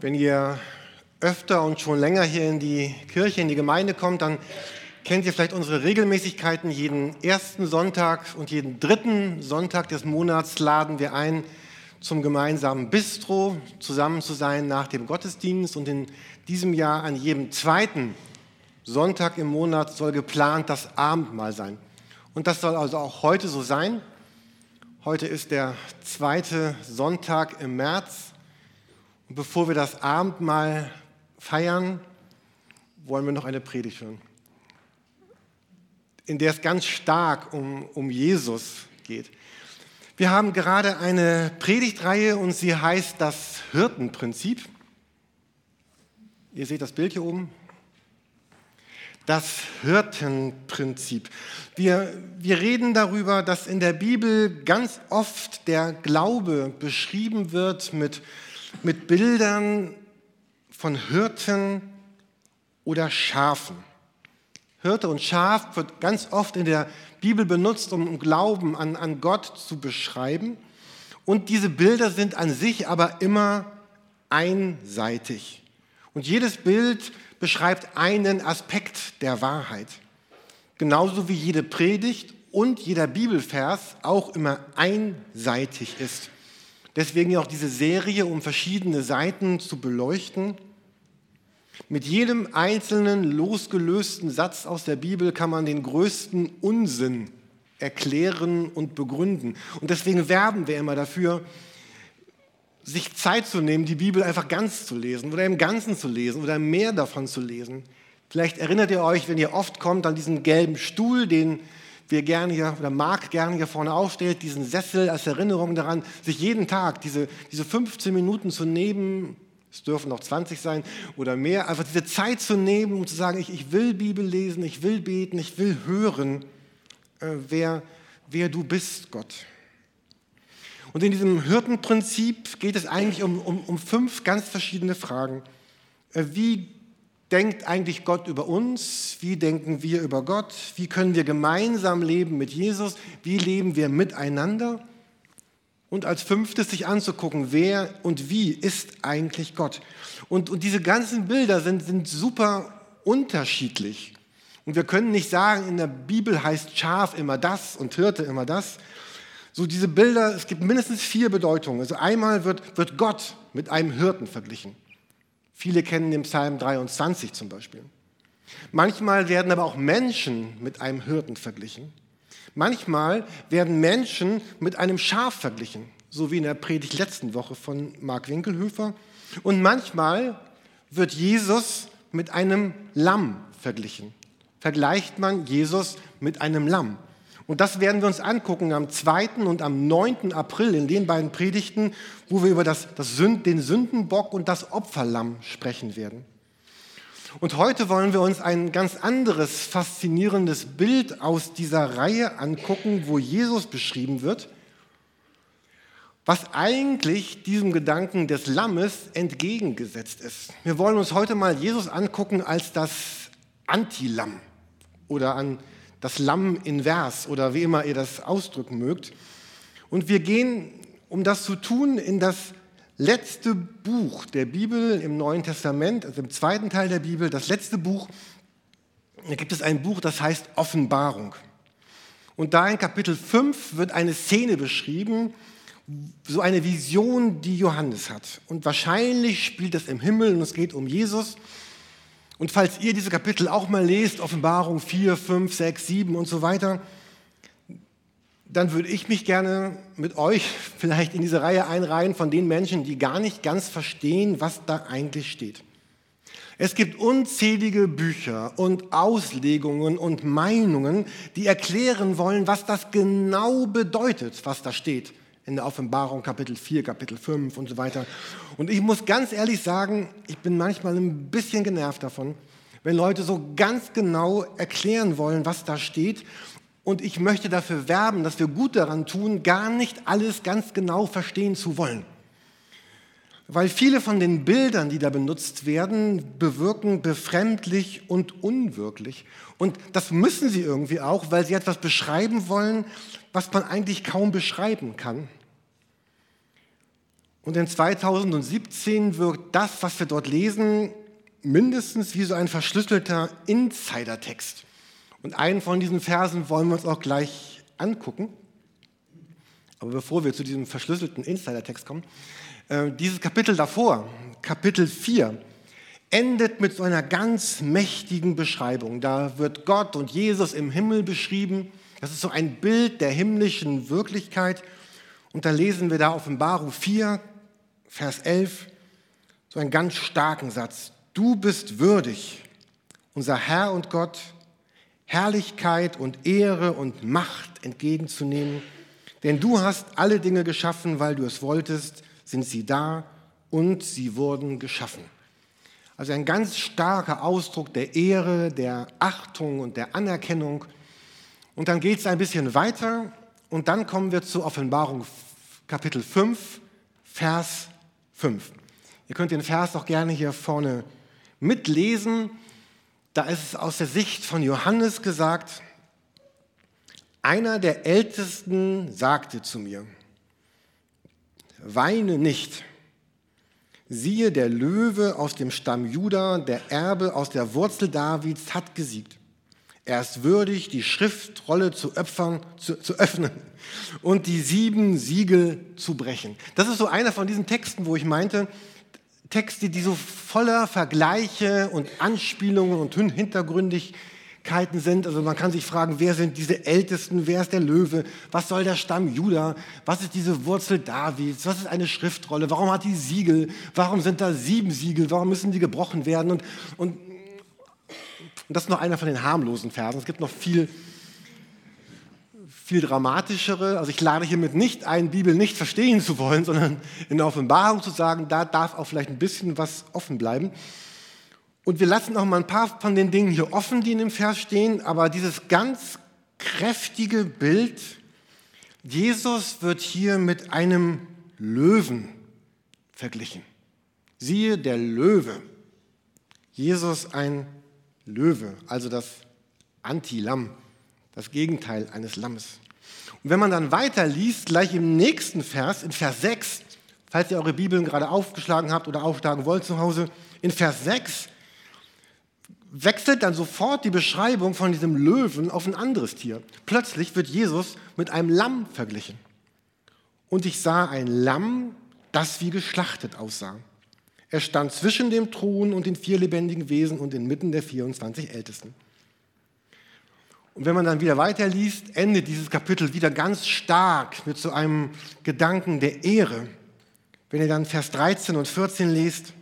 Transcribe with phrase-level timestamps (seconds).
[0.00, 0.60] Wenn ihr
[1.20, 4.38] öfter und schon länger hier in die Kirche, in die Gemeinde kommt, dann
[5.02, 6.70] kennt ihr vielleicht unsere Regelmäßigkeiten.
[6.70, 11.42] Jeden ersten Sonntag und jeden dritten Sonntag des Monats laden wir ein,
[11.98, 15.76] zum gemeinsamen Bistro zusammen zu sein nach dem Gottesdienst.
[15.76, 16.06] Und in
[16.46, 18.14] diesem Jahr an jedem zweiten
[18.84, 21.76] Sonntag im Monat soll geplant das Abendmahl sein.
[22.34, 24.00] Und das soll also auch heute so sein.
[25.04, 25.74] Heute ist der
[26.04, 28.32] zweite Sonntag im März.
[29.28, 30.90] Und bevor wir das Abendmahl
[31.38, 32.00] feiern,
[33.04, 34.20] wollen wir noch eine Predigt hören,
[36.24, 39.30] in der es ganz stark um, um Jesus geht.
[40.16, 44.64] Wir haben gerade eine Predigtreihe und sie heißt das Hirtenprinzip.
[46.54, 47.50] Ihr seht das Bild hier oben.
[49.26, 51.28] Das Hirtenprinzip.
[51.76, 58.22] Wir, wir reden darüber, dass in der Bibel ganz oft der Glaube beschrieben wird mit
[58.82, 59.94] mit Bildern
[60.70, 61.82] von Hirten
[62.84, 63.76] oder Schafen.
[64.80, 66.88] Hirte und Schaf wird ganz oft in der
[67.20, 70.56] Bibel benutzt, um Glauben an, an Gott zu beschreiben.
[71.24, 73.66] Und diese Bilder sind an sich aber immer
[74.30, 75.62] einseitig.
[76.14, 79.88] Und jedes Bild beschreibt einen Aspekt der Wahrheit.
[80.78, 86.30] Genauso wie jede Predigt und jeder Bibelvers auch immer einseitig ist.
[86.98, 90.56] Deswegen auch diese Serie, um verschiedene Seiten zu beleuchten.
[91.88, 97.30] Mit jedem einzelnen losgelösten Satz aus der Bibel kann man den größten Unsinn
[97.78, 99.54] erklären und begründen.
[99.80, 101.42] Und deswegen werben wir immer dafür,
[102.82, 106.42] sich Zeit zu nehmen, die Bibel einfach ganz zu lesen oder im Ganzen zu lesen
[106.42, 107.84] oder mehr davon zu lesen.
[108.28, 111.60] Vielleicht erinnert ihr euch, wenn ihr oft kommt, an diesen gelben Stuhl, den
[112.08, 116.38] wir gerne hier, oder Marc gerne hier vorne aufstellt, diesen Sessel als Erinnerung daran, sich
[116.38, 119.36] jeden Tag diese, diese 15 Minuten zu nehmen,
[119.70, 120.82] es dürfen noch 20 sein
[121.16, 124.62] oder mehr, einfach diese Zeit zu nehmen, um zu sagen, ich, ich will Bibel lesen,
[124.62, 126.44] ich will beten, ich will hören,
[127.20, 127.82] äh, wer,
[128.30, 129.34] wer du bist, Gott.
[130.94, 135.42] Und in diesem Hirtenprinzip geht es eigentlich um, um, um fünf ganz verschiedene Fragen.
[136.14, 136.68] Äh, wie
[137.30, 139.18] denkt eigentlich Gott über uns?
[139.20, 140.54] Wie denken wir über Gott?
[140.76, 142.96] Wie können wir gemeinsam leben mit Jesus?
[143.22, 144.80] Wie leben wir miteinander?
[145.90, 149.80] Und als fünftes sich anzugucken, wer und wie ist eigentlich Gott?
[150.28, 154.14] Und, und diese ganzen Bilder sind, sind super unterschiedlich.
[154.66, 158.44] Und wir können nicht sagen, in der Bibel heißt Schaf immer das und Hirte immer
[158.44, 158.76] das.
[159.52, 161.80] So diese Bilder, es gibt mindestens vier Bedeutungen.
[161.80, 164.76] Also einmal wird, wird Gott mit einem Hirten verglichen.
[165.60, 167.82] Viele kennen den Psalm 23 zum Beispiel.
[168.70, 171.92] Manchmal werden aber auch Menschen mit einem Hirten verglichen.
[172.54, 177.92] Manchmal werden Menschen mit einem Schaf verglichen, so wie in der Predigt letzten Woche von
[178.00, 178.94] Mark Winkelhöfer.
[179.42, 180.38] Und manchmal
[180.92, 184.14] wird Jesus mit einem Lamm verglichen.
[184.60, 186.98] Vergleicht man Jesus mit einem Lamm.
[187.48, 189.30] Und das werden wir uns angucken am 2.
[189.46, 190.34] und am 9.
[190.34, 191.94] April in den beiden Predigten,
[192.28, 196.26] wo wir über das, das Sünd, den Sündenbock und das Opferlamm sprechen werden.
[197.40, 203.18] Und heute wollen wir uns ein ganz anderes, faszinierendes Bild aus dieser Reihe angucken, wo
[203.18, 204.50] Jesus beschrieben wird,
[206.26, 210.52] was eigentlich diesem Gedanken des Lammes entgegengesetzt ist.
[210.64, 212.90] Wir wollen uns heute mal Jesus angucken als das
[213.66, 214.38] Anti-Lamm
[215.08, 215.58] oder an
[216.00, 219.12] das Lamm in Vers oder wie immer ihr das ausdrücken mögt.
[219.90, 220.72] Und wir gehen,
[221.08, 222.36] um das zu tun, in das
[222.96, 227.78] letzte Buch der Bibel im Neuen Testament, also im zweiten Teil der Bibel, das letzte
[227.78, 228.08] Buch.
[229.28, 231.34] Da gibt es ein Buch, das heißt Offenbarung.
[232.36, 235.34] Und da in Kapitel 5 wird eine Szene beschrieben,
[236.26, 238.40] so eine Vision, die Johannes hat.
[238.46, 241.36] Und wahrscheinlich spielt das im Himmel und es geht um Jesus.
[242.38, 246.40] Und falls ihr diese Kapitel auch mal lest, Offenbarung 4, 5, 6, 7 und so
[246.40, 246.80] weiter,
[248.46, 250.48] dann würde ich mich gerne mit euch
[250.78, 254.86] vielleicht in diese Reihe einreihen von den Menschen, die gar nicht ganz verstehen, was da
[254.88, 255.64] eigentlich steht.
[256.60, 264.40] Es gibt unzählige Bücher und Auslegungen und Meinungen, die erklären wollen, was das genau bedeutet,
[264.44, 265.12] was da steht
[265.48, 268.04] in der Offenbarung Kapitel 4, Kapitel 5 und so weiter.
[268.58, 272.34] Und ich muss ganz ehrlich sagen, ich bin manchmal ein bisschen genervt davon,
[272.84, 276.22] wenn Leute so ganz genau erklären wollen, was da steht.
[276.84, 281.06] Und ich möchte dafür werben, dass wir gut daran tun, gar nicht alles ganz genau
[281.06, 282.04] verstehen zu wollen.
[283.50, 289.24] Weil viele von den Bildern, die da benutzt werden, bewirken befremdlich und unwirklich.
[289.56, 292.84] Und das müssen sie irgendwie auch, weil sie etwas beschreiben wollen,
[293.32, 295.28] was man eigentlich kaum beschreiben kann.
[297.48, 300.90] Und in 2017 wirkt das, was wir dort lesen,
[301.40, 304.64] mindestens wie so ein verschlüsselter Insider-Text.
[305.22, 308.28] Und einen von diesen Versen wollen wir uns auch gleich angucken.
[309.78, 312.02] Aber bevor wir zu diesem verschlüsselten Insider-Text kommen,
[312.68, 314.06] äh, dieses Kapitel davor,
[314.42, 315.40] Kapitel 4,
[316.10, 319.00] endet mit so einer ganz mächtigen Beschreibung.
[319.00, 321.72] Da wird Gott und Jesus im Himmel beschrieben.
[322.02, 324.62] Das ist so ein Bild der himmlischen Wirklichkeit.
[325.32, 327.22] Und da lesen wir da Offenbarung 4,
[327.88, 328.66] Vers 11,
[329.48, 330.92] so einen ganz starken Satz.
[331.14, 332.44] Du bist würdig,
[333.14, 334.18] unser Herr und Gott,
[335.06, 338.62] Herrlichkeit und Ehre und Macht entgegenzunehmen.
[339.22, 343.04] Denn du hast alle Dinge geschaffen, weil du es wolltest, sind sie da
[343.50, 345.02] und sie wurden geschaffen.
[345.96, 350.64] Also ein ganz starker Ausdruck der Ehre, der Achtung und der Anerkennung.
[351.56, 353.10] Und dann geht es ein bisschen weiter
[353.48, 355.04] und dann kommen wir zur Offenbarung
[355.66, 356.60] Kapitel 5,
[357.02, 357.68] Vers
[358.18, 358.50] 5.
[359.06, 360.82] Ihr könnt den Vers auch gerne hier vorne
[361.38, 362.30] mitlesen.
[363.14, 365.62] Da ist es aus der Sicht von Johannes gesagt,
[367.22, 369.86] einer der Ältesten sagte zu mir,
[371.58, 372.64] weine nicht.
[373.88, 379.17] Siehe, der Löwe aus dem Stamm Juda, der Erbe aus der Wurzel Davids, hat gesiegt.
[379.88, 383.30] Er ist würdig, die Schriftrolle zu, öpfern, zu, zu, öffnen
[384.02, 386.36] und die sieben Siegel zu brechen.
[386.56, 388.48] Das ist so einer von diesen Texten, wo ich meinte,
[389.30, 393.94] Texte, die so voller Vergleiche und Anspielungen und Hintergründig
[394.48, 395.06] Möglichkeiten sind.
[395.06, 398.64] Also man kann sich fragen, wer sind diese Ältesten, wer ist der Löwe, was soll
[398.64, 399.54] der Stamm Juda,
[399.84, 404.20] was ist diese Wurzel Davids, was ist eine Schriftrolle, warum hat die Siegel, warum sind
[404.20, 406.30] da sieben Siegel, warum müssen die gebrochen werden?
[406.30, 406.42] Und,
[406.76, 406.98] und,
[408.48, 409.98] und das ist noch einer von den harmlosen Versen.
[409.98, 410.70] Es gibt noch viel,
[412.48, 413.78] viel dramatischere.
[413.78, 416.80] Also ich lade hiermit nicht ein, Bibel nicht verstehen zu wollen, sondern
[417.10, 420.50] in der Offenbarung zu sagen, da darf auch vielleicht ein bisschen was offen bleiben.
[421.64, 424.10] Und wir lassen auch mal ein paar von den Dingen hier offen, die in dem
[424.10, 425.98] Vers stehen, aber dieses ganz
[426.38, 427.82] kräftige Bild,
[428.82, 431.06] Jesus wird hier mit einem
[431.36, 432.08] Löwen
[432.92, 433.42] verglichen.
[434.16, 435.42] Siehe der Löwe.
[436.52, 437.46] Jesus ein
[438.08, 439.06] Löwe, also das
[439.82, 440.50] Anti-Lamm,
[441.14, 442.58] das Gegenteil eines Lammes.
[443.22, 446.62] Und wenn man dann weiter liest, gleich im nächsten Vers, in Vers 6,
[447.10, 450.08] falls ihr eure Bibeln gerade aufgeschlagen habt oder aufschlagen wollt zu Hause,
[450.40, 451.28] in Vers 6
[452.70, 456.42] wechselt dann sofort die Beschreibung von diesem Löwen auf ein anderes Tier.
[456.66, 459.18] Plötzlich wird Jesus mit einem Lamm verglichen.
[460.28, 461.74] Und ich sah ein Lamm,
[462.12, 463.56] das wie geschlachtet aussah.
[464.30, 468.74] Er stand zwischen dem Thron und den vier lebendigen Wesen und inmitten der 24 Ältesten.
[470.54, 474.90] Und wenn man dann wieder weiterliest, endet dieses Kapitel wieder ganz stark mit so einem
[475.22, 476.48] Gedanken der Ehre.
[477.30, 479.32] Wenn ihr dann Vers 13 und 14 lest,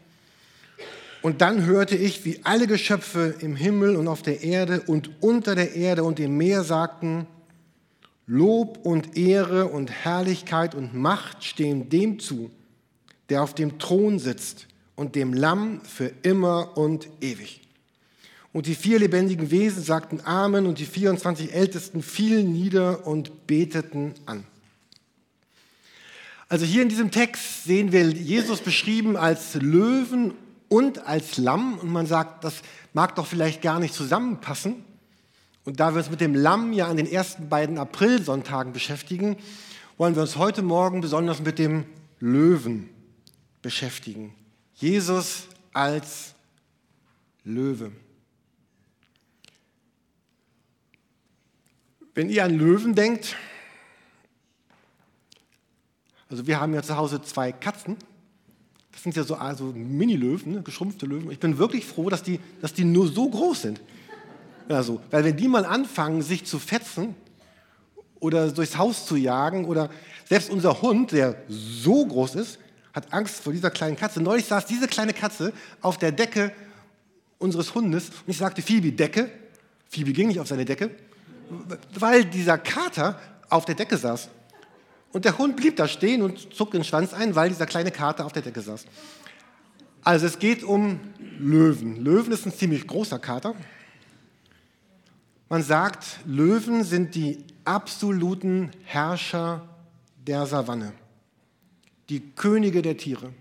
[1.22, 5.56] und dann hörte ich, wie alle Geschöpfe im Himmel und auf der Erde und unter
[5.56, 7.26] der Erde und im Meer sagten,
[8.28, 12.50] Lob und Ehre und Herrlichkeit und Macht stehen dem zu,
[13.28, 17.60] der auf dem Thron sitzt und dem Lamm für immer und ewig.
[18.52, 24.14] Und die vier lebendigen Wesen sagten Amen und die 24 Ältesten fielen nieder und beteten
[24.24, 24.44] an.
[26.48, 30.32] Also hier in diesem Text sehen wir Jesus beschrieben als Löwen
[30.68, 31.78] und als Lamm.
[31.78, 32.62] Und man sagt, das
[32.94, 34.84] mag doch vielleicht gar nicht zusammenpassen.
[35.64, 39.36] Und da wir uns mit dem Lamm ja an den ersten beiden Aprilsonntagen beschäftigen,
[39.98, 41.84] wollen wir uns heute Morgen besonders mit dem
[42.20, 42.88] Löwen
[43.60, 44.32] beschäftigen.
[44.76, 46.34] Jesus als
[47.44, 47.92] Löwe.
[52.14, 53.36] Wenn ihr an Löwen denkt,
[56.30, 57.96] also wir haben ja zu Hause zwei Katzen
[58.96, 60.62] das sind ja so also Mini-Löwen, ne?
[60.62, 61.30] geschrumpfte Löwen.
[61.30, 63.80] Ich bin wirklich froh, dass die, dass die nur so groß sind.
[64.70, 67.14] Also, weil wenn die mal anfangen, sich zu fetzen
[68.20, 69.90] oder durchs Haus zu jagen oder
[70.24, 72.58] selbst unser Hund, der so groß ist,
[72.96, 74.22] hat Angst vor dieser kleinen Katze.
[74.22, 76.50] Neulich saß diese kleine Katze auf der Decke
[77.38, 79.30] unseres Hundes und ich sagte, Phoebe, Decke.
[79.88, 80.90] Phoebe ging nicht auf seine Decke,
[81.94, 84.30] weil dieser Kater auf der Decke saß.
[85.12, 88.24] Und der Hund blieb da stehen und zog den Schwanz ein, weil dieser kleine Kater
[88.24, 88.86] auf der Decke saß.
[90.02, 90.98] Also es geht um
[91.38, 92.02] Löwen.
[92.02, 93.54] Löwen ist ein ziemlich großer Kater.
[95.48, 99.68] Man sagt, Löwen sind die absoluten Herrscher
[100.26, 100.92] der Savanne,
[102.08, 103.32] die Könige der Tiere.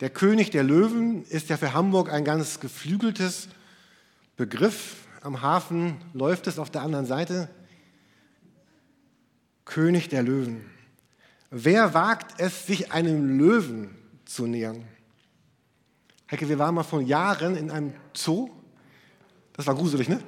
[0.00, 3.48] Der König der Löwen ist ja für Hamburg ein ganz geflügeltes
[4.36, 4.96] Begriff.
[5.20, 7.50] Am Hafen läuft es auf der anderen Seite
[9.66, 10.64] König der Löwen.
[11.50, 13.90] Wer wagt es, sich einem Löwen
[14.24, 14.84] zu nähern?
[16.26, 18.50] Hecke, wir waren mal vor Jahren in einem Zoo.
[19.52, 20.20] Das war gruselig, ne?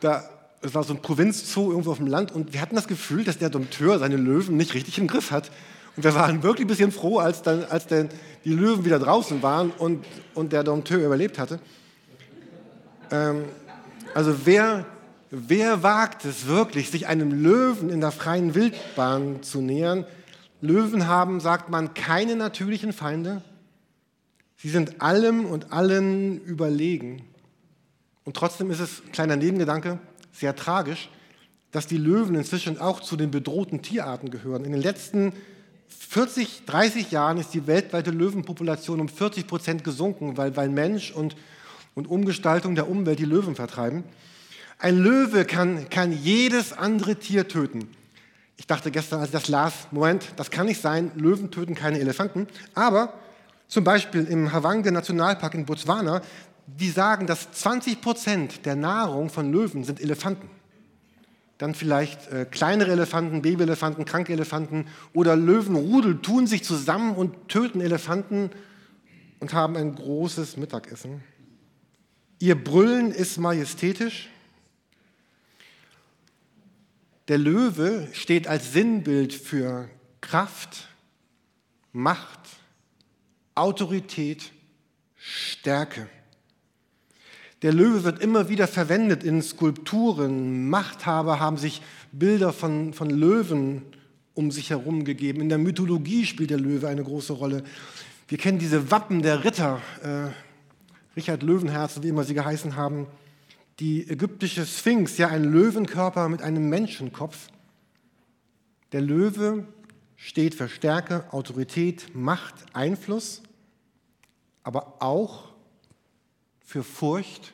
[0.00, 0.28] Da,
[0.62, 3.38] es war so ein Provinzzoo irgendwo auf dem Land und wir hatten das Gefühl, dass
[3.38, 5.50] der Dompteur seine Löwen nicht richtig im Griff hat.
[5.96, 8.08] Und wir waren wirklich ein bisschen froh, als, dann, als dann
[8.44, 10.04] die Löwen wieder draußen waren und,
[10.34, 11.60] und der Dompteur überlebt hatte.
[13.10, 13.44] Ähm,
[14.14, 14.86] also wer,
[15.30, 20.06] wer wagt es wirklich, sich einem Löwen in der freien Wildbahn zu nähern?
[20.60, 23.42] Löwen haben, sagt man, keine natürlichen Feinde.
[24.56, 27.22] Sie sind allem und allen überlegen.
[28.24, 29.98] Und trotzdem ist es, kleiner Nebengedanke,
[30.32, 31.08] sehr tragisch,
[31.72, 34.64] dass die Löwen inzwischen auch zu den bedrohten Tierarten gehören.
[34.64, 35.32] In den letzten
[35.90, 41.36] 40, 30 Jahren ist die weltweite Löwenpopulation um 40 Prozent gesunken, weil, weil Mensch und,
[41.94, 44.04] und Umgestaltung der Umwelt die Löwen vertreiben.
[44.78, 47.88] Ein Löwe kann, kann jedes andere Tier töten.
[48.56, 51.98] Ich dachte gestern, als ich das las, Moment, das kann nicht sein, Löwen töten keine
[51.98, 52.46] Elefanten.
[52.74, 53.14] Aber
[53.68, 56.22] zum Beispiel im Havange Nationalpark in Botswana,
[56.66, 60.48] die sagen, dass 20 Prozent der Nahrung von Löwen sind Elefanten.
[61.60, 67.80] Dann vielleicht äh, kleinere Elefanten, Babyelefanten, kranke Elefanten oder Löwenrudel tun sich zusammen und töten
[67.80, 68.50] Elefanten
[69.38, 71.22] und haben ein großes Mittagessen.
[72.40, 74.30] Ihr Brüllen ist majestätisch
[77.30, 79.88] der Löwe steht als Sinnbild für
[80.20, 80.88] Kraft,
[81.92, 82.40] Macht,
[83.54, 84.50] Autorität,
[85.14, 86.08] Stärke.
[87.62, 90.68] Der Löwe wird immer wieder verwendet in Skulpturen.
[90.70, 93.82] Machthaber haben sich Bilder von, von Löwen
[94.34, 95.40] um sich herum gegeben.
[95.40, 97.62] In der Mythologie spielt der Löwe eine große Rolle.
[98.28, 100.30] Wir kennen diese Wappen der Ritter, äh,
[101.16, 103.06] Richard Löwenherz, wie immer sie geheißen haben
[103.80, 107.48] die ägyptische Sphinx, ja ein Löwenkörper mit einem Menschenkopf.
[108.92, 109.66] Der Löwe
[110.16, 113.42] steht für Stärke, Autorität, Macht, Einfluss,
[114.62, 115.49] aber auch
[116.70, 117.52] für Furcht,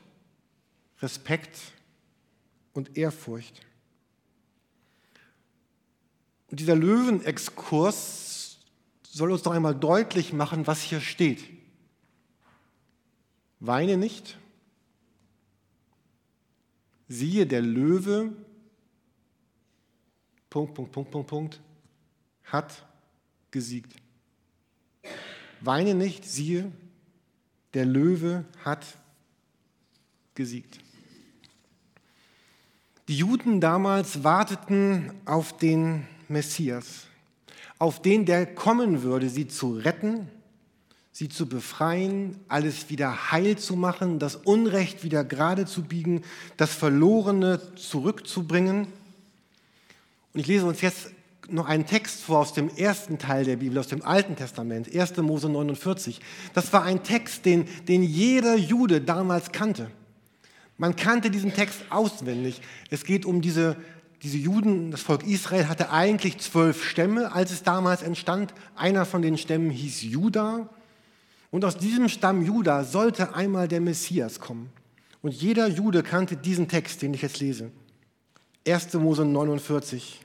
[1.01, 1.59] Respekt
[2.75, 3.63] und Ehrfurcht.
[6.51, 8.59] Und dieser Löwenexkurs
[9.05, 11.43] soll uns noch einmal deutlich machen, was hier steht.
[13.59, 14.37] Weine nicht,
[17.09, 18.35] siehe, der Löwe,
[20.51, 21.61] Punkt, Punkt, Punkt, Punkt, Punkt,
[22.45, 22.85] hat
[23.51, 23.95] gesiegt.
[25.63, 26.71] Weine nicht, siehe,
[27.73, 28.85] der Löwe hat
[30.37, 30.79] gesiegt.
[33.09, 37.07] Die Juden damals warteten auf den Messias,
[37.79, 40.29] auf den, der kommen würde, sie zu retten
[41.17, 46.21] sie zu befreien, alles wieder heil zu machen, das Unrecht wieder gerade zu biegen,
[46.59, 48.87] das Verlorene zurückzubringen.
[50.35, 51.13] Und ich lese uns jetzt
[51.49, 55.17] noch einen Text vor aus dem ersten Teil der Bibel, aus dem Alten Testament, 1.
[55.17, 56.21] Mose 49.
[56.53, 59.91] Das war ein Text, den, den jeder Jude damals kannte.
[60.79, 62.61] Man kannte diesen Text auswendig.
[62.91, 63.77] Es geht um diese,
[64.23, 68.53] diese Juden, das Volk Israel hatte eigentlich zwölf Stämme, als es damals entstand.
[68.75, 70.69] Einer von den Stämmen hieß Judah.
[71.51, 74.71] Und aus diesem Stamm Juda sollte einmal der Messias kommen.
[75.23, 77.71] Und jeder Jude kannte diesen Text, den ich jetzt lese.
[78.67, 78.95] 1.
[78.95, 80.21] Mose 49,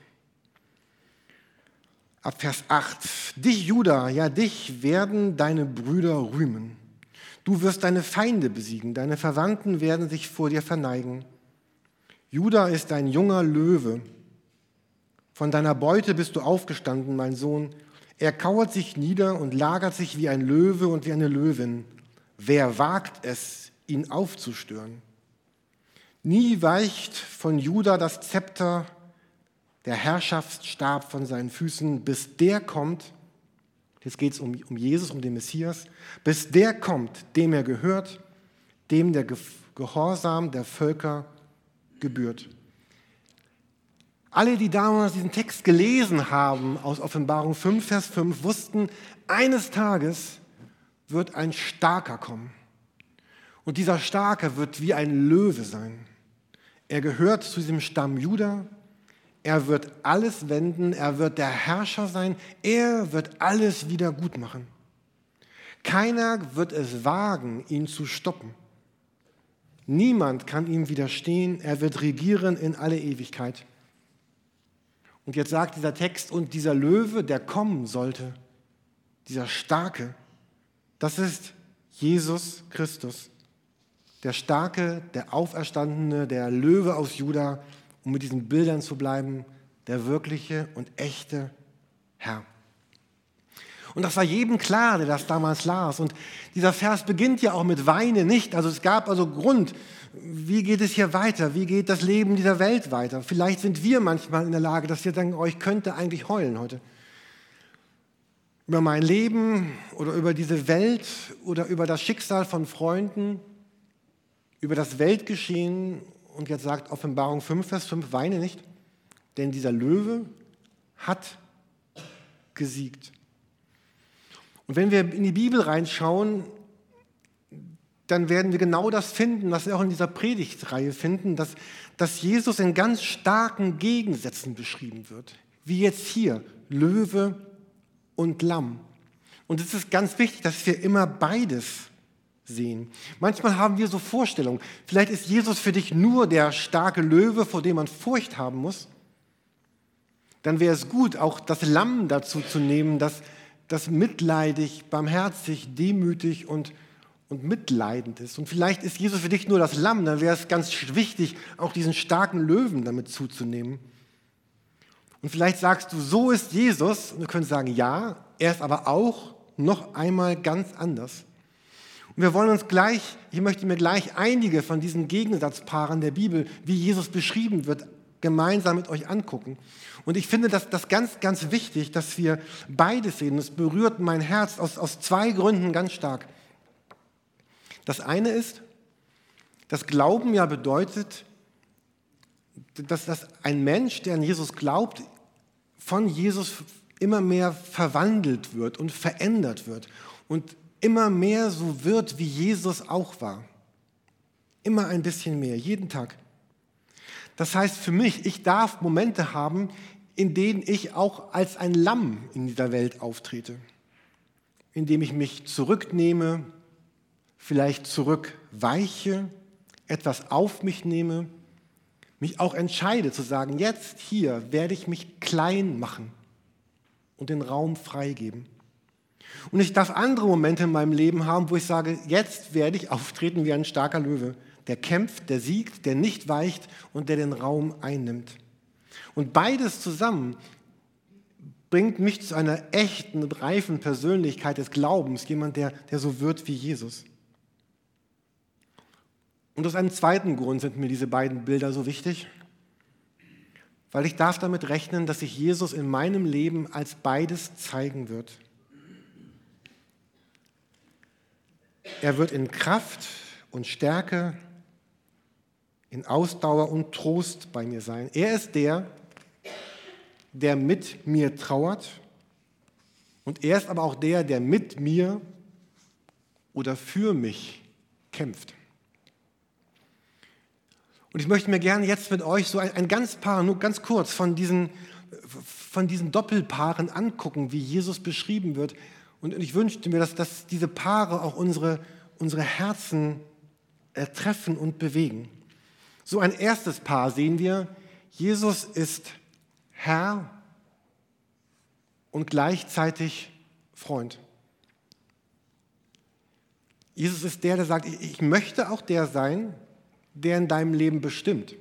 [2.22, 2.98] ab Vers 8.
[3.36, 6.76] Dich, Juda, ja dich werden deine Brüder rühmen.
[7.44, 11.24] Du wirst deine Feinde besiegen, deine Verwandten werden sich vor dir verneigen.
[12.30, 14.00] Juda ist ein junger Löwe.
[15.32, 17.70] Von deiner Beute bist du aufgestanden, mein Sohn.
[18.18, 21.84] Er kauert sich nieder und lagert sich wie ein Löwe und wie eine Löwin.
[22.38, 25.02] Wer wagt es, ihn aufzustören?
[26.22, 28.86] Nie weicht von Juda das Zepter,
[29.84, 33.12] der Herrschaftsstab von seinen Füßen, bis der kommt,
[34.04, 35.86] jetzt geht es um, um Jesus, um den Messias,
[36.24, 38.20] bis der kommt, dem er gehört,
[38.90, 39.26] dem der
[39.74, 41.26] Gehorsam der Völker
[42.00, 42.48] gebührt.
[44.30, 48.88] Alle, die damals diesen Text gelesen haben aus Offenbarung 5, Vers 5, wussten,
[49.26, 50.38] eines Tages
[51.08, 52.50] wird ein Starker kommen.
[53.64, 56.00] Und dieser Starker wird wie ein Löwe sein.
[56.88, 58.66] Er gehört zu diesem Stamm Juda.
[59.42, 60.92] Er wird alles wenden.
[60.92, 62.36] Er wird der Herrscher sein.
[62.62, 64.66] Er wird alles wieder gut machen.
[65.82, 68.54] Keiner wird es wagen, ihn zu stoppen.
[69.86, 71.60] Niemand kann ihm widerstehen.
[71.60, 73.64] Er wird regieren in alle Ewigkeit.
[75.26, 78.34] Und jetzt sagt dieser Text, und dieser Löwe, der kommen sollte,
[79.28, 80.14] dieser Starke,
[80.98, 81.54] das ist
[81.90, 83.30] Jesus Christus.
[84.22, 87.62] Der Starke, der Auferstandene, der Löwe aus Juda,
[88.04, 89.44] um mit diesen Bildern zu bleiben,
[89.86, 91.50] der wirkliche und echte
[92.16, 92.44] Herr.
[93.94, 96.00] Und das war jedem klar, der das damals las.
[96.00, 96.14] Und
[96.54, 98.54] dieser Vers beginnt ja auch mit Weine nicht.
[98.54, 99.74] Also es gab also Grund,
[100.14, 101.54] wie geht es hier weiter?
[101.54, 103.22] Wie geht das Leben dieser Welt weiter?
[103.22, 106.80] Vielleicht sind wir manchmal in der Lage, dass wir denken, oh, könnte eigentlich heulen heute.
[108.66, 111.06] Über mein Leben oder über diese Welt
[111.44, 113.40] oder über das Schicksal von Freunden,
[114.60, 116.00] über das Weltgeschehen.
[116.34, 118.60] Und jetzt sagt Offenbarung 5, Vers 5, weine nicht,
[119.36, 120.26] denn dieser Löwe
[120.96, 121.38] hat
[122.54, 123.12] gesiegt.
[124.66, 126.44] Und wenn wir in die Bibel reinschauen,
[128.06, 131.54] dann werden wir genau das finden, was wir auch in dieser Predigtreihe finden, dass,
[131.96, 135.34] dass Jesus in ganz starken Gegensätzen beschrieben wird.
[135.64, 137.46] Wie jetzt hier, Löwe
[138.16, 138.80] und Lamm.
[139.46, 141.90] Und es ist ganz wichtig, dass wir immer beides
[142.44, 142.90] sehen.
[143.20, 144.60] Manchmal haben wir so Vorstellungen.
[144.86, 148.88] Vielleicht ist Jesus für dich nur der starke Löwe, vor dem man Furcht haben muss.
[150.42, 153.22] Dann wäre es gut, auch das Lamm dazu zu nehmen, das
[153.72, 156.74] das mitleidig, barmherzig, demütig und,
[157.30, 158.38] und mitleidend ist.
[158.38, 161.72] Und vielleicht ist Jesus für dich nur das Lamm, dann wäre es ganz wichtig, auch
[161.72, 163.78] diesen starken Löwen damit zuzunehmen.
[165.22, 168.86] Und vielleicht sagst du, so ist Jesus, und du könntest sagen, ja, er ist aber
[168.88, 171.24] auch noch einmal ganz anders.
[172.14, 173.00] Und wir wollen uns gleich,
[173.30, 177.86] ich möchte mir gleich einige von diesen Gegensatzpaaren der Bibel, wie Jesus beschrieben wird,
[178.20, 179.58] gemeinsam mit euch angucken.
[180.04, 182.38] Und ich finde das, das ganz, ganz wichtig, dass wir
[182.68, 183.38] beides sehen.
[183.38, 186.26] Es berührt mein Herz aus, aus zwei Gründen ganz stark.
[187.84, 188.62] Das eine ist,
[189.68, 191.24] dass Glauben ja bedeutet,
[192.74, 195.02] dass, dass ein Mensch, der an Jesus glaubt,
[195.78, 196.56] von Jesus
[197.00, 199.88] immer mehr verwandelt wird und verändert wird
[200.28, 203.42] und immer mehr so wird, wie Jesus auch war.
[204.62, 206.16] Immer ein bisschen mehr, jeden Tag.
[207.36, 209.70] Das heißt für mich, ich darf Momente haben,
[210.16, 213.56] in denen ich auch als ein Lamm in dieser Welt auftrete,
[214.74, 216.44] indem ich mich zurücknehme,
[217.38, 219.30] vielleicht zurückweiche,
[219.86, 221.26] etwas auf mich nehme,
[222.20, 226.12] mich auch entscheide zu sagen, jetzt hier werde ich mich klein machen
[227.16, 228.46] und den Raum freigeben.
[229.50, 232.90] Und ich darf andere Momente in meinem Leben haben, wo ich sage, jetzt werde ich
[232.90, 234.34] auftreten wie ein starker Löwe,
[234.66, 238.36] der kämpft, der siegt, der nicht weicht und der den Raum einnimmt.
[239.14, 240.36] Und beides zusammen
[241.70, 246.54] bringt mich zu einer echten, reifen Persönlichkeit des Glaubens, jemand, der, der so wird wie
[246.54, 247.04] Jesus.
[249.54, 252.26] Und aus einem zweiten Grund sind mir diese beiden Bilder so wichtig,
[253.90, 258.32] weil ich darf damit rechnen, dass sich Jesus in meinem Leben als beides zeigen wird.
[262.00, 263.08] Er wird in Kraft
[263.50, 264.36] und Stärke,
[265.90, 268.10] in Ausdauer und Trost bei mir sein.
[268.14, 268.90] Er ist der,
[270.32, 272.00] der mit mir trauert
[273.24, 275.20] und er ist aber auch der, der mit mir
[276.54, 277.62] oder für mich
[278.10, 278.54] kämpft.
[281.12, 283.82] Und ich möchte mir gerne jetzt mit euch so ein, ein ganz paar, nur ganz
[283.82, 284.70] kurz von diesen,
[285.44, 288.74] von diesen Doppelpaaren angucken, wie Jesus beschrieben wird.
[289.22, 291.80] Und ich wünschte mir, dass, dass diese Paare auch unsere,
[292.18, 293.20] unsere Herzen
[294.14, 295.28] treffen und bewegen.
[296.04, 297.68] So ein erstes Paar sehen wir,
[298.10, 299.12] Jesus ist
[299.70, 300.28] Herr
[302.10, 303.32] und gleichzeitig
[303.72, 304.18] Freund.
[306.94, 309.54] Jesus ist der, der sagt, ich möchte auch der sein,
[310.14, 311.54] der in deinem Leben bestimmt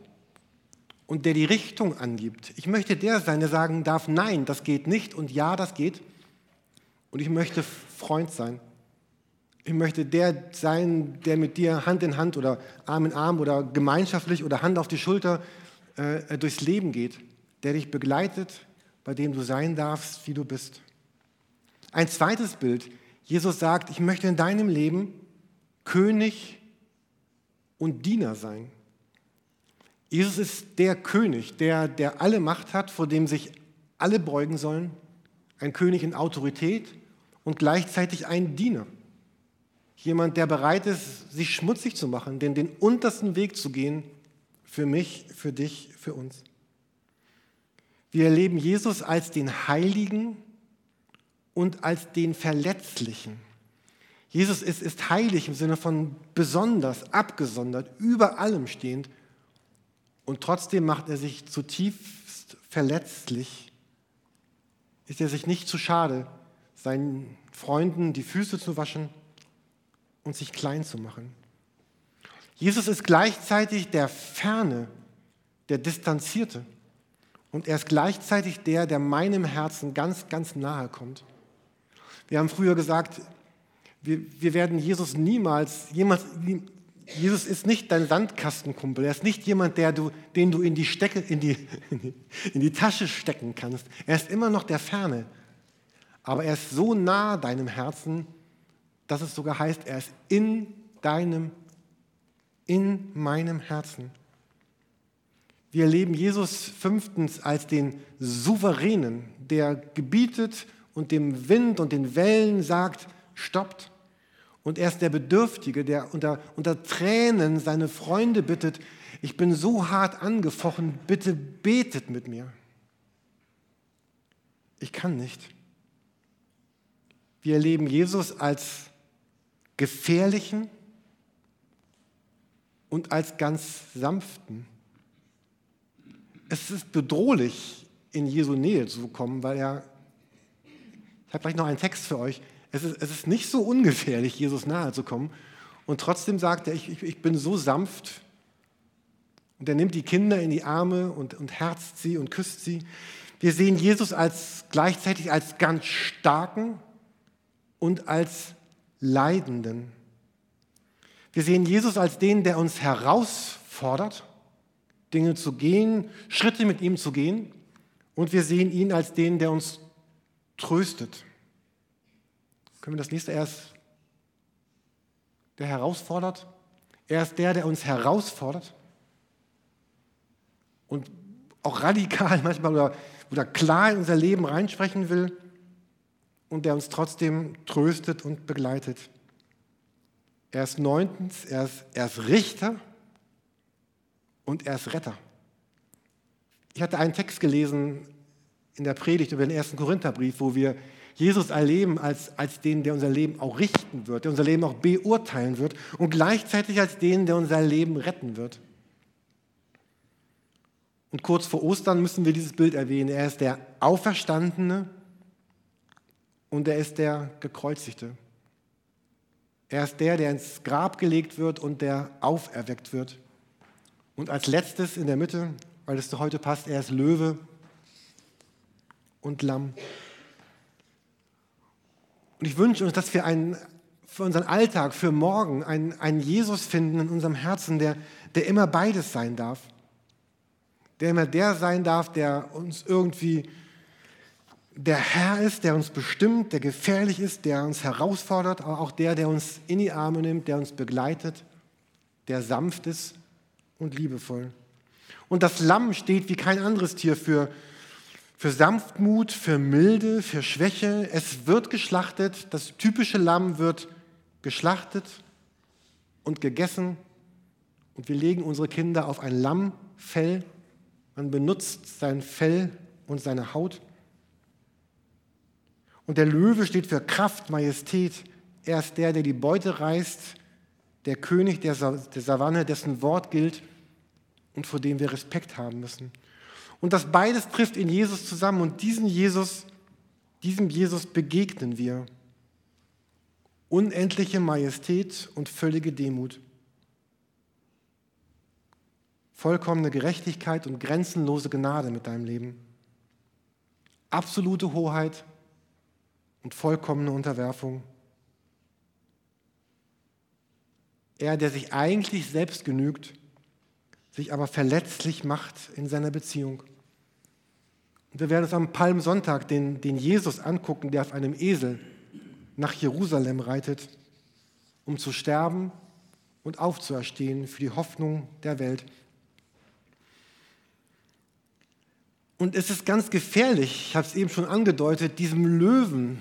[1.06, 2.54] und der die Richtung angibt.
[2.58, 6.02] Ich möchte der sein, der sagen darf, nein, das geht nicht und ja, das geht.
[7.12, 8.60] Und ich möchte Freund sein.
[9.64, 13.64] Ich möchte der sein, der mit dir Hand in Hand oder Arm in Arm oder
[13.64, 15.44] gemeinschaftlich oder Hand auf die Schulter
[15.98, 17.20] äh, durchs Leben geht,
[17.62, 18.66] der dich begleitet,
[19.04, 20.82] bei dem du sein darfst, wie du bist.
[21.92, 22.90] Ein zweites Bild.
[23.24, 25.14] Jesus sagt, ich möchte in deinem Leben
[25.84, 26.60] König
[27.78, 28.72] und Diener sein.
[30.10, 33.52] Jesus ist der König, der, der alle Macht hat, vor dem sich
[33.98, 34.92] alle beugen sollen.
[35.60, 36.88] Ein König in Autorität
[37.44, 38.86] und gleichzeitig ein Diener.
[39.96, 44.04] Jemand, der bereit ist, sich schmutzig zu machen, den, den untersten Weg zu gehen
[44.64, 46.44] für mich, für dich, für uns.
[48.10, 50.38] Wir erleben Jesus als den Heiligen
[51.54, 53.40] und als den Verletzlichen.
[54.30, 59.10] Jesus ist, ist heilig im Sinne von besonders, abgesondert, über allem stehend.
[60.26, 63.72] Und trotzdem macht er sich zutiefst verletzlich.
[65.08, 66.28] Ist er sich nicht zu schade,
[66.82, 69.10] seinen Freunden die Füße zu waschen
[70.24, 71.32] und sich klein zu machen.
[72.56, 74.88] Jesus ist gleichzeitig der Ferne,
[75.70, 76.66] der Distanzierte.
[77.52, 81.24] Und er ist gleichzeitig der, der meinem Herzen ganz, ganz nahe kommt.
[82.28, 83.22] Wir haben früher gesagt,
[84.02, 86.26] wir, wir werden Jesus niemals, jemals,
[87.06, 89.06] Jesus ist nicht dein Sandkastenkumpel.
[89.06, 91.58] Er ist nicht jemand, der du, den du in die, Stecke, in, die,
[92.54, 93.86] in die Tasche stecken kannst.
[94.06, 95.26] Er ist immer noch der Ferne.
[96.24, 98.28] Aber er ist so nah deinem Herzen,
[99.08, 101.52] dass es sogar heißt, er ist in deinem,
[102.66, 104.12] in meinem Herzen.
[105.72, 112.62] Wir erleben Jesus fünftens als den Souveränen, der gebietet und dem Wind und den Wellen
[112.62, 113.92] sagt, stoppt.
[114.64, 118.80] Und er ist der Bedürftige, der unter, unter Tränen seine Freunde bittet,
[119.22, 122.52] ich bin so hart angefochten, bitte betet mit mir.
[124.80, 125.50] Ich kann nicht.
[127.42, 128.86] Wir erleben Jesus als
[129.78, 130.70] gefährlichen
[132.90, 134.66] und als ganz sanften.
[136.50, 139.84] Es ist bedrohlich, in Jesu Nähe zu kommen, weil er,
[141.28, 144.38] ich habe gleich noch einen Text für euch, es ist, es ist nicht so ungefährlich,
[144.38, 145.32] Jesus nahe zu kommen.
[145.86, 148.22] Und trotzdem sagt er, ich, ich, ich bin so sanft.
[149.60, 152.84] Und er nimmt die Kinder in die Arme und, und herzt sie und küsst sie.
[153.40, 156.80] Wir sehen Jesus als gleichzeitig als ganz starken
[157.82, 158.54] und als
[159.00, 159.92] leidenden.
[161.34, 164.24] Wir sehen Jesus als den, der uns herausfordert,
[165.14, 167.52] Dinge zu gehen, Schritte mit ihm zu gehen.
[168.14, 169.80] Und wir sehen ihn als den, der uns
[170.58, 171.26] tröstet.
[172.82, 173.74] Können wir das nächste erst,
[175.58, 176.46] der herausfordert?
[177.08, 178.76] Er ist der, der uns herausfordert
[180.88, 181.10] und
[181.64, 182.94] auch radikal manchmal oder,
[183.32, 185.36] oder klar in unser Leben reinsprechen will
[186.52, 188.98] und der uns trotzdem tröstet und begleitet.
[190.52, 192.76] Er ist neuntens, er ist, er ist Richter
[194.44, 195.18] und er ist Retter.
[196.76, 198.06] Ich hatte einen Text gelesen
[198.76, 200.76] in der Predigt über den ersten Korintherbrief, wo wir
[201.16, 204.74] Jesus erleben als, als den, der unser Leben auch richten wird, der unser Leben auch
[204.74, 208.60] beurteilen wird und gleichzeitig als den, der unser Leben retten wird.
[211.12, 213.10] Und kurz vor Ostern müssen wir dieses Bild erwähnen.
[213.10, 214.90] Er ist der Auferstandene
[216.52, 218.12] und er ist der Gekreuzigte.
[219.70, 223.18] Er ist der, der ins Grab gelegt wird und der auferweckt wird.
[224.18, 225.54] Und als letztes in der Mitte,
[225.86, 227.38] weil es heute passt, er ist Löwe
[229.22, 229.74] und Lamm.
[232.40, 233.56] Und ich wünsche uns, dass wir einen,
[234.06, 237.96] für unseren Alltag, für morgen, einen, einen Jesus finden in unserem Herzen, der,
[238.36, 239.62] der immer beides sein darf.
[241.00, 243.50] Der immer der sein darf, der uns irgendwie
[244.76, 249.16] der Herr ist, der uns bestimmt, der gefährlich ist, der uns herausfordert, aber auch der,
[249.16, 251.44] der uns in die Arme nimmt, der uns begleitet,
[252.28, 253.16] der sanft ist
[253.80, 254.52] und liebevoll.
[255.28, 257.50] Und das Lamm steht wie kein anderes Tier für
[258.42, 261.08] für Sanftmut, für Milde, für Schwäche.
[261.12, 263.88] Es wird geschlachtet, das typische Lamm wird
[264.42, 265.06] geschlachtet
[266.24, 266.98] und gegessen.
[267.94, 270.44] Und wir legen unsere Kinder auf ein Lammfell.
[271.16, 272.72] Man benutzt sein Fell
[273.06, 273.80] und seine Haut.
[276.12, 278.12] Und der Löwe steht für Kraft, Majestät.
[278.66, 280.36] Er ist der, der die Beute reißt,
[281.06, 283.64] der König der, Savanne, dessen Wort gilt
[284.54, 286.12] und vor dem wir Respekt haben müssen.
[286.82, 289.66] Und das beides trifft in Jesus zusammen und diesen Jesus,
[290.44, 292.06] diesem Jesus begegnen wir.
[293.70, 296.42] Unendliche Majestät und völlige Demut.
[299.32, 302.60] Vollkommene Gerechtigkeit und grenzenlose Gnade mit deinem Leben.
[304.10, 305.24] Absolute Hoheit
[306.44, 307.84] und vollkommene Unterwerfung.
[311.18, 313.14] Er, der sich eigentlich selbst genügt,
[314.12, 316.64] sich aber verletzlich macht in seiner Beziehung.
[318.12, 321.80] Und wir werden uns am Palmsonntag den, den Jesus angucken, der auf einem Esel
[322.58, 323.88] nach Jerusalem reitet,
[324.86, 325.72] um zu sterben
[326.44, 328.84] und aufzuerstehen für die Hoffnung der Welt.
[332.38, 336.18] Und es ist ganz gefährlich, ich habe es eben schon angedeutet, diesem Löwen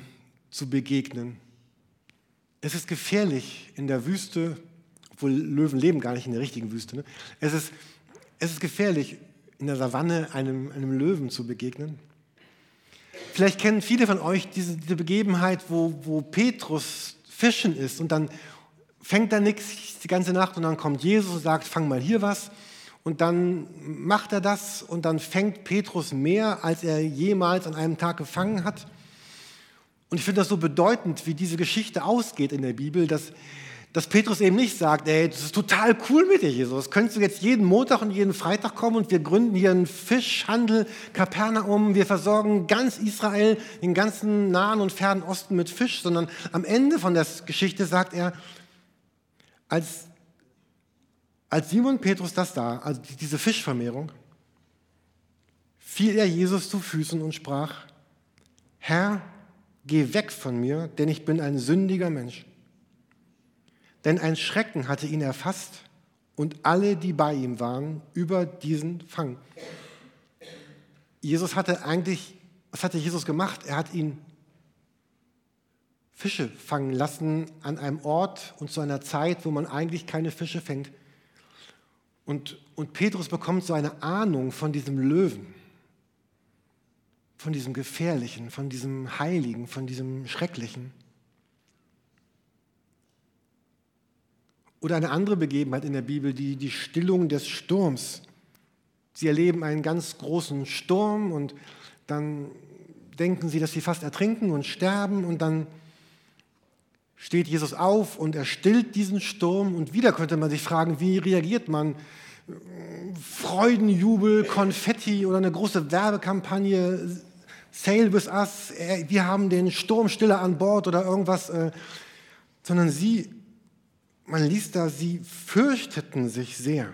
[0.50, 1.36] zu begegnen.
[2.60, 4.56] Es ist gefährlich in der Wüste,
[5.10, 6.96] obwohl Löwen leben gar nicht in der richtigen Wüste.
[6.96, 7.04] Ne?
[7.40, 7.72] Es, ist,
[8.38, 9.16] es ist gefährlich,
[9.58, 11.98] in der Savanne einem, einem Löwen zu begegnen.
[13.32, 18.28] Vielleicht kennen viele von euch diese, diese Begebenheit, wo, wo Petrus fischen ist und dann
[19.02, 22.22] fängt er nichts die ganze Nacht und dann kommt Jesus und sagt, fang mal hier
[22.22, 22.50] was.
[23.02, 27.96] Und dann macht er das und dann fängt Petrus mehr, als er jemals an einem
[27.96, 28.86] Tag gefangen hat.
[30.10, 33.32] Und ich finde das so bedeutend, wie diese Geschichte ausgeht in der Bibel, dass,
[33.92, 36.90] dass Petrus eben nicht sagt, ey, das ist total cool mit dir, Jesus.
[36.90, 40.88] Könntest du jetzt jeden Montag und jeden Freitag kommen und wir gründen hier einen Fischhandel,
[41.12, 46.64] Kapernaum, wir versorgen ganz Israel, den ganzen Nahen und Fernen Osten mit Fisch, sondern am
[46.64, 48.32] Ende von der Geschichte sagt er,
[49.68, 50.08] als,
[51.48, 54.10] als Simon Petrus das da, also diese Fischvermehrung,
[55.78, 57.84] fiel er Jesus zu Füßen und sprach,
[58.78, 59.22] Herr,
[59.90, 62.46] geh weg von mir, denn ich bin ein sündiger Mensch.
[64.04, 65.82] Denn ein Schrecken hatte ihn erfasst
[66.36, 69.36] und alle, die bei ihm waren, über diesen Fang.
[71.20, 72.36] Jesus hatte eigentlich,
[72.70, 73.66] was hatte Jesus gemacht?
[73.66, 74.18] Er hat ihn
[76.14, 80.60] Fische fangen lassen an einem Ort und zu einer Zeit, wo man eigentlich keine Fische
[80.60, 80.92] fängt.
[82.24, 85.52] Und, und Petrus bekommt so eine Ahnung von diesem Löwen,
[87.40, 90.92] von diesem Gefährlichen, von diesem Heiligen, von diesem Schrecklichen.
[94.80, 98.20] Oder eine andere Begebenheit in der Bibel, die, die Stillung des Sturms.
[99.14, 101.54] Sie erleben einen ganz großen Sturm und
[102.06, 102.50] dann
[103.18, 105.66] denken sie, dass sie fast ertrinken und sterben und dann
[107.16, 111.16] steht Jesus auf und er stillt diesen Sturm und wieder könnte man sich fragen, wie
[111.16, 111.94] reagiert man?
[113.18, 117.22] Freudenjubel, Konfetti oder eine große Werbekampagne,
[117.70, 118.72] Sail with us,
[119.08, 121.70] wir haben den Sturmstiller an Bord oder irgendwas, äh,
[122.62, 123.40] sondern sie
[124.30, 126.92] man liest da, sie fürchteten sich sehr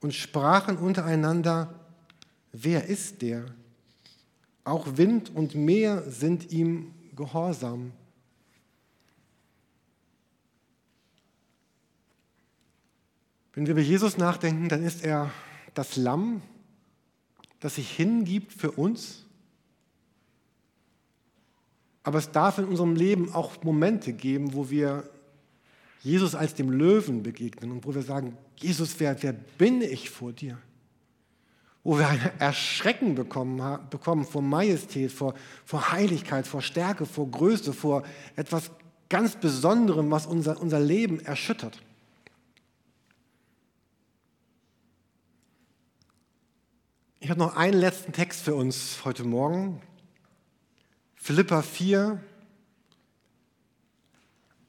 [0.00, 1.74] und sprachen untereinander,
[2.52, 3.46] wer ist der?
[4.64, 7.92] Auch Wind und Meer sind ihm gehorsam.
[13.54, 15.30] Wenn wir über Jesus nachdenken, dann ist er
[15.74, 16.42] das Lamm,
[17.60, 19.26] das sich hingibt für uns.
[22.02, 25.08] Aber es darf in unserem Leben auch Momente geben, wo wir
[26.02, 30.32] Jesus als dem Löwen begegnen und wo wir sagen, Jesus, wer, wer bin ich vor
[30.32, 30.58] dir?
[31.84, 37.72] Wo wir ein Erschrecken bekommen, bekommen vor Majestät, vor, vor Heiligkeit, vor Stärke, vor Größe,
[37.72, 38.02] vor
[38.36, 38.70] etwas
[39.10, 41.80] ganz Besonderem, was unser, unser Leben erschüttert.
[47.22, 49.82] Ich habe noch einen letzten Text für uns heute Morgen.
[51.16, 52.18] Philippa 4,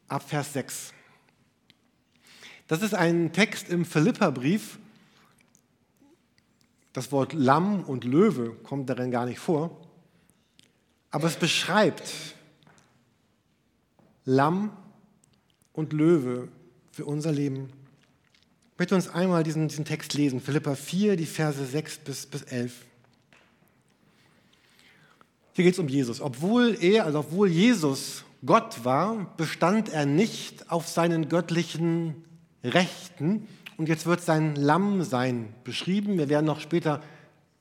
[0.10, 0.94] ab Vers 6.
[2.68, 4.80] Das ist ein Text im Philipperbrief.
[6.92, 9.88] Das Wort Lamm und Löwe kommt darin gar nicht vor.
[11.10, 12.36] Aber es beschreibt
[14.26, 14.76] Lamm
[15.72, 16.50] und Löwe
[16.92, 17.72] für unser Leben.
[18.82, 20.42] Möchte uns einmal diesen, diesen Text lesen.
[20.42, 22.74] Philippa 4, die Verse 6 bis, bis 11.
[25.54, 26.20] Hier geht es um Jesus.
[26.20, 32.26] Obwohl er, also obwohl Jesus Gott war, bestand er nicht auf seinen göttlichen
[32.64, 33.48] Rechten.
[33.78, 36.18] Und jetzt wird sein Lammsein beschrieben.
[36.18, 37.04] Wir werden noch später,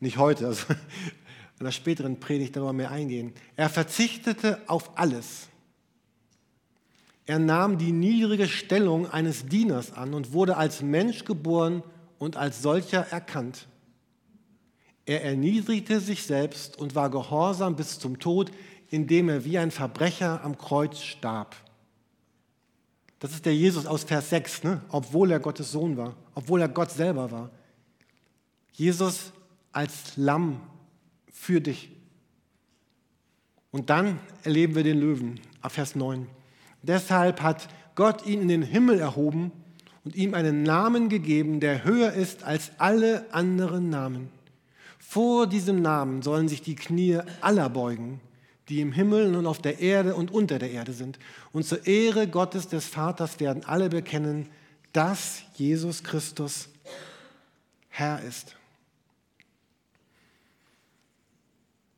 [0.00, 0.68] nicht heute, also
[1.58, 3.34] in der späteren Predigt darüber mehr eingehen.
[3.56, 5.48] Er verzichtete auf alles.
[7.30, 11.84] Er nahm die niedrige Stellung eines Dieners an und wurde als Mensch geboren
[12.18, 13.68] und als solcher erkannt.
[15.06, 18.50] Er erniedrigte sich selbst und war gehorsam bis zum Tod,
[18.88, 21.54] indem er wie ein Verbrecher am Kreuz starb.
[23.20, 24.82] Das ist der Jesus aus Vers 6, ne?
[24.88, 27.50] obwohl er Gottes Sohn war, obwohl er Gott selber war.
[28.72, 29.32] Jesus
[29.70, 30.60] als Lamm
[31.30, 31.92] für dich.
[33.70, 36.26] Und dann erleben wir den Löwen, ab Vers 9.
[36.82, 39.52] Deshalb hat Gott ihn in den Himmel erhoben
[40.04, 44.30] und ihm einen Namen gegeben, der höher ist als alle anderen Namen.
[44.98, 48.20] Vor diesem Namen sollen sich die Knie aller beugen
[48.70, 51.18] die im Himmel und auf der Erde und unter der Erde sind.
[51.52, 54.48] Und zur Ehre Gottes des Vaters werden alle bekennen,
[54.92, 56.68] dass Jesus Christus
[57.88, 58.54] Herr ist.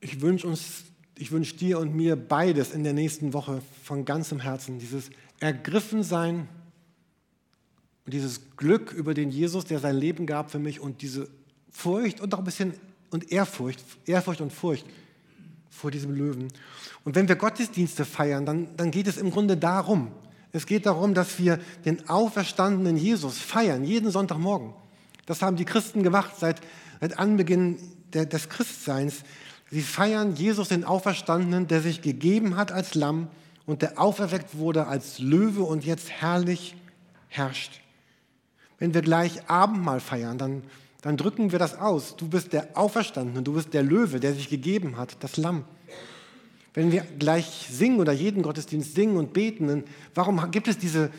[0.00, 0.84] Ich wünsche uns,
[1.22, 5.08] ich wünsche dir und mir beides in der nächsten Woche von ganzem Herzen, dieses
[5.38, 6.48] Ergriffensein
[8.04, 11.28] und dieses Glück über den Jesus, der sein Leben gab für mich und diese
[11.70, 12.74] Furcht und auch ein bisschen
[13.10, 14.84] und Ehrfurcht, Ehrfurcht und Furcht
[15.70, 16.48] vor diesem Löwen.
[17.04, 20.10] Und wenn wir Gottesdienste feiern, dann, dann geht es im Grunde darum.
[20.50, 24.74] Es geht darum, dass wir den auferstandenen Jesus feiern, jeden Sonntagmorgen.
[25.26, 26.60] Das haben die Christen gemacht seit,
[27.00, 27.78] seit Anbeginn
[28.12, 29.22] der, des Christseins.
[29.72, 33.26] Sie feiern Jesus, den Auferstandenen, der sich gegeben hat als Lamm
[33.66, 36.76] und der auferweckt wurde als Löwe und jetzt herrlich
[37.26, 37.80] herrscht.
[38.78, 40.62] Wenn wir gleich Abendmahl feiern, dann
[41.02, 42.16] dann drücken wir das aus.
[42.16, 45.64] Du bist der Auferstandene, du bist der Löwe, der sich gegeben hat, das Lamm.
[46.74, 51.10] Wenn wir gleich singen oder jeden Gottesdienst singen und beten, warum gibt es diese...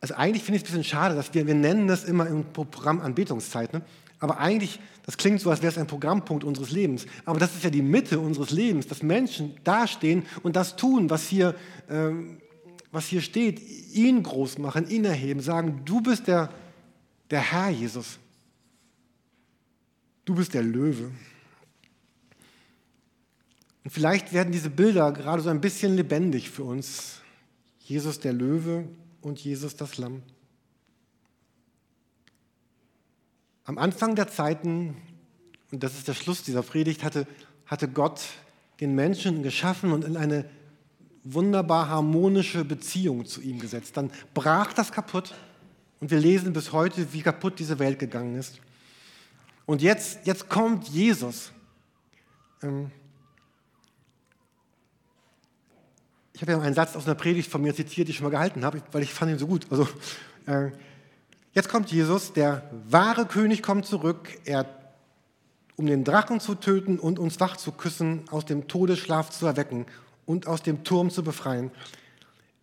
[0.00, 2.44] Also eigentlich finde ich es ein bisschen schade, dass wir, wir nennen das immer im
[2.52, 3.82] Programm Anbetungszeit, ne?
[4.20, 7.06] Aber eigentlich, das klingt so, als wäre es ein Programmpunkt unseres Lebens.
[7.24, 11.28] Aber das ist ja die Mitte unseres Lebens, dass Menschen dastehen und das tun, was
[11.28, 11.54] hier,
[11.88, 12.10] äh,
[12.90, 13.60] was hier steht,
[13.94, 16.50] ihn groß machen, ihn erheben, sagen, du bist der,
[17.30, 18.18] der Herr Jesus.
[20.24, 21.10] Du bist der Löwe.
[23.84, 27.22] Und vielleicht werden diese Bilder gerade so ein bisschen lebendig für uns.
[27.78, 28.84] Jesus der Löwe
[29.22, 30.22] und Jesus das Lamm.
[33.68, 34.96] Am Anfang der Zeiten,
[35.70, 37.26] und das ist der Schluss dieser Predigt, hatte,
[37.66, 38.22] hatte Gott
[38.80, 40.48] den Menschen geschaffen und in eine
[41.22, 43.94] wunderbar harmonische Beziehung zu ihm gesetzt.
[43.98, 45.34] Dann brach das kaputt
[46.00, 48.58] und wir lesen bis heute, wie kaputt diese Welt gegangen ist.
[49.66, 51.52] Und jetzt, jetzt kommt Jesus.
[52.62, 52.90] Ähm,
[56.32, 58.30] ich habe ja einen Satz aus einer Predigt von mir zitiert, die ich schon mal
[58.30, 59.66] gehalten habe, weil ich fand ihn so gut.
[59.68, 59.86] Also,
[60.46, 60.70] äh,
[61.58, 64.66] jetzt kommt Jesus, der wahre König kommt zurück, er,
[65.76, 69.86] um den Drachen zu töten und uns wach zu küssen, aus dem Todesschlaf zu erwecken
[70.24, 71.70] und aus dem Turm zu befreien.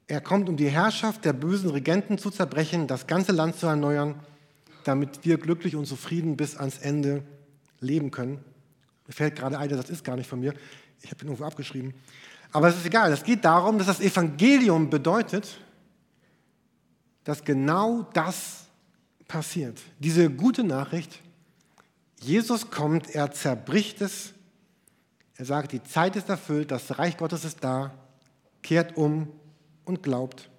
[0.07, 4.15] Er kommt, um die Herrschaft der bösen Regenten zu zerbrechen, das ganze Land zu erneuern
[4.85, 7.23] damit wir glücklich und zufrieden bis ans Ende
[7.79, 8.39] leben können.
[9.07, 10.53] Mir fällt gerade ein, das ist gar nicht von mir.
[11.01, 11.93] Ich habe ihn irgendwo abgeschrieben.
[12.51, 13.11] Aber es ist egal.
[13.11, 15.59] Es geht darum, dass das Evangelium bedeutet,
[17.23, 18.64] dass genau das
[19.27, 19.79] passiert.
[19.99, 21.19] Diese gute Nachricht,
[22.21, 24.33] Jesus kommt, er zerbricht es.
[25.37, 27.93] Er sagt, die Zeit ist erfüllt, das Reich Gottes ist da.
[28.63, 29.27] Kehrt um
[29.83, 30.49] und glaubt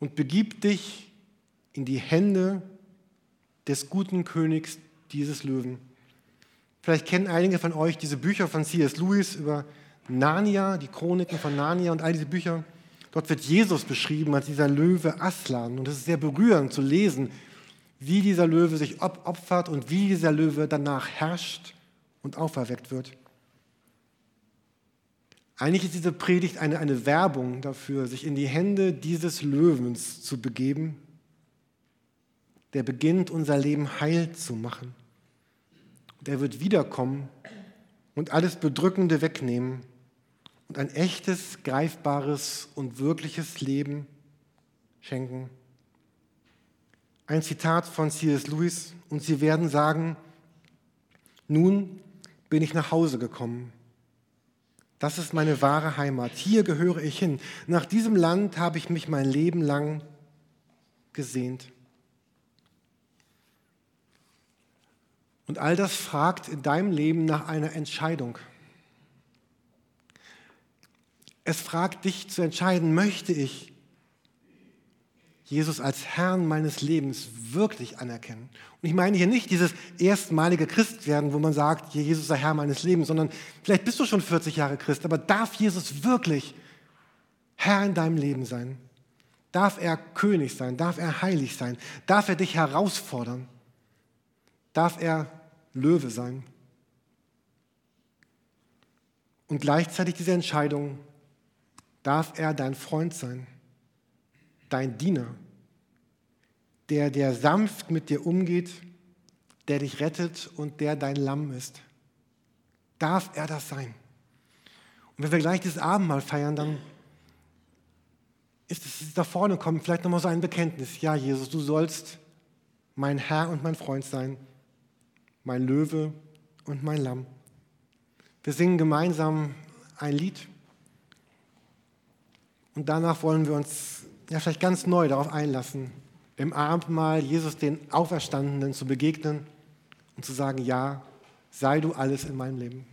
[0.00, 1.12] und begibt dich
[1.72, 2.62] in die Hände
[3.66, 4.78] des guten Königs
[5.12, 5.78] dieses Löwen.
[6.82, 8.96] Vielleicht kennen einige von euch diese Bücher von C.S.
[8.96, 9.64] Lewis über
[10.08, 12.64] Narnia, die Chroniken von Narnia und all diese Bücher.
[13.12, 15.78] Dort wird Jesus beschrieben als dieser Löwe Aslan.
[15.78, 17.30] Und es ist sehr berührend zu lesen,
[18.06, 21.74] wie dieser Löwe sich opfert und wie dieser Löwe danach herrscht
[22.22, 23.12] und auferweckt wird.
[25.56, 30.40] Eigentlich ist diese Predigt eine, eine Werbung dafür, sich in die Hände dieses Löwens zu
[30.40, 30.96] begeben
[32.72, 34.94] der beginnt, unser Leben heil zu machen.
[36.20, 37.28] Der wird wiederkommen
[38.14, 39.80] und alles Bedrückende wegnehmen
[40.68, 44.06] und ein echtes, greifbares und wirkliches Leben
[45.00, 45.50] schenken.
[47.26, 48.46] Ein Zitat von C.S.
[48.48, 50.16] Lewis, und sie werden sagen,
[51.46, 52.00] nun
[52.48, 53.72] bin ich nach Hause gekommen.
[54.98, 56.32] Das ist meine wahre Heimat.
[56.32, 57.40] Hier gehöre ich hin.
[57.66, 60.02] Nach diesem Land habe ich mich mein Leben lang
[61.12, 61.70] gesehnt.
[65.46, 68.38] Und all das fragt in deinem Leben nach einer Entscheidung.
[71.44, 73.71] Es fragt dich zu entscheiden, möchte ich
[75.52, 78.48] Jesus als Herrn meines Lebens wirklich anerkennen?
[78.80, 82.82] Und ich meine hier nicht dieses erstmalige Christwerden, wo man sagt, Jesus sei Herr meines
[82.82, 83.28] Lebens, sondern
[83.62, 86.54] vielleicht bist du schon 40 Jahre Christ, aber darf Jesus wirklich
[87.54, 88.78] Herr in deinem Leben sein?
[89.52, 90.78] Darf er König sein?
[90.78, 91.76] Darf er heilig sein?
[92.06, 93.46] Darf er dich herausfordern?
[94.72, 95.30] Darf er
[95.74, 96.44] Löwe sein.
[99.48, 100.98] Und gleichzeitig diese Entscheidung,
[102.02, 103.46] darf er dein Freund sein,
[104.70, 105.26] dein Diener,
[106.92, 108.70] der, der sanft mit dir umgeht,
[109.68, 111.80] der dich rettet und der dein Lamm ist.
[112.98, 113.94] Darf er das sein?
[115.16, 116.78] Und wenn wir gleich dieses Abendmahl feiern, dann
[118.68, 121.00] ist es da vorne kommen, vielleicht nochmal so ein Bekenntnis.
[121.00, 122.18] Ja, Jesus, du sollst
[122.94, 124.36] mein Herr und mein Freund sein
[125.44, 126.12] mein Löwe
[126.64, 127.26] und mein Lamm.
[128.44, 129.54] Wir singen gemeinsam
[129.98, 130.48] ein Lied
[132.74, 135.92] und danach wollen wir uns ja vielleicht ganz neu darauf einlassen,
[136.36, 139.46] im Abendmahl Jesus den Auferstandenen zu begegnen
[140.16, 141.02] und zu sagen, ja,
[141.50, 142.86] sei du alles in meinem Leben.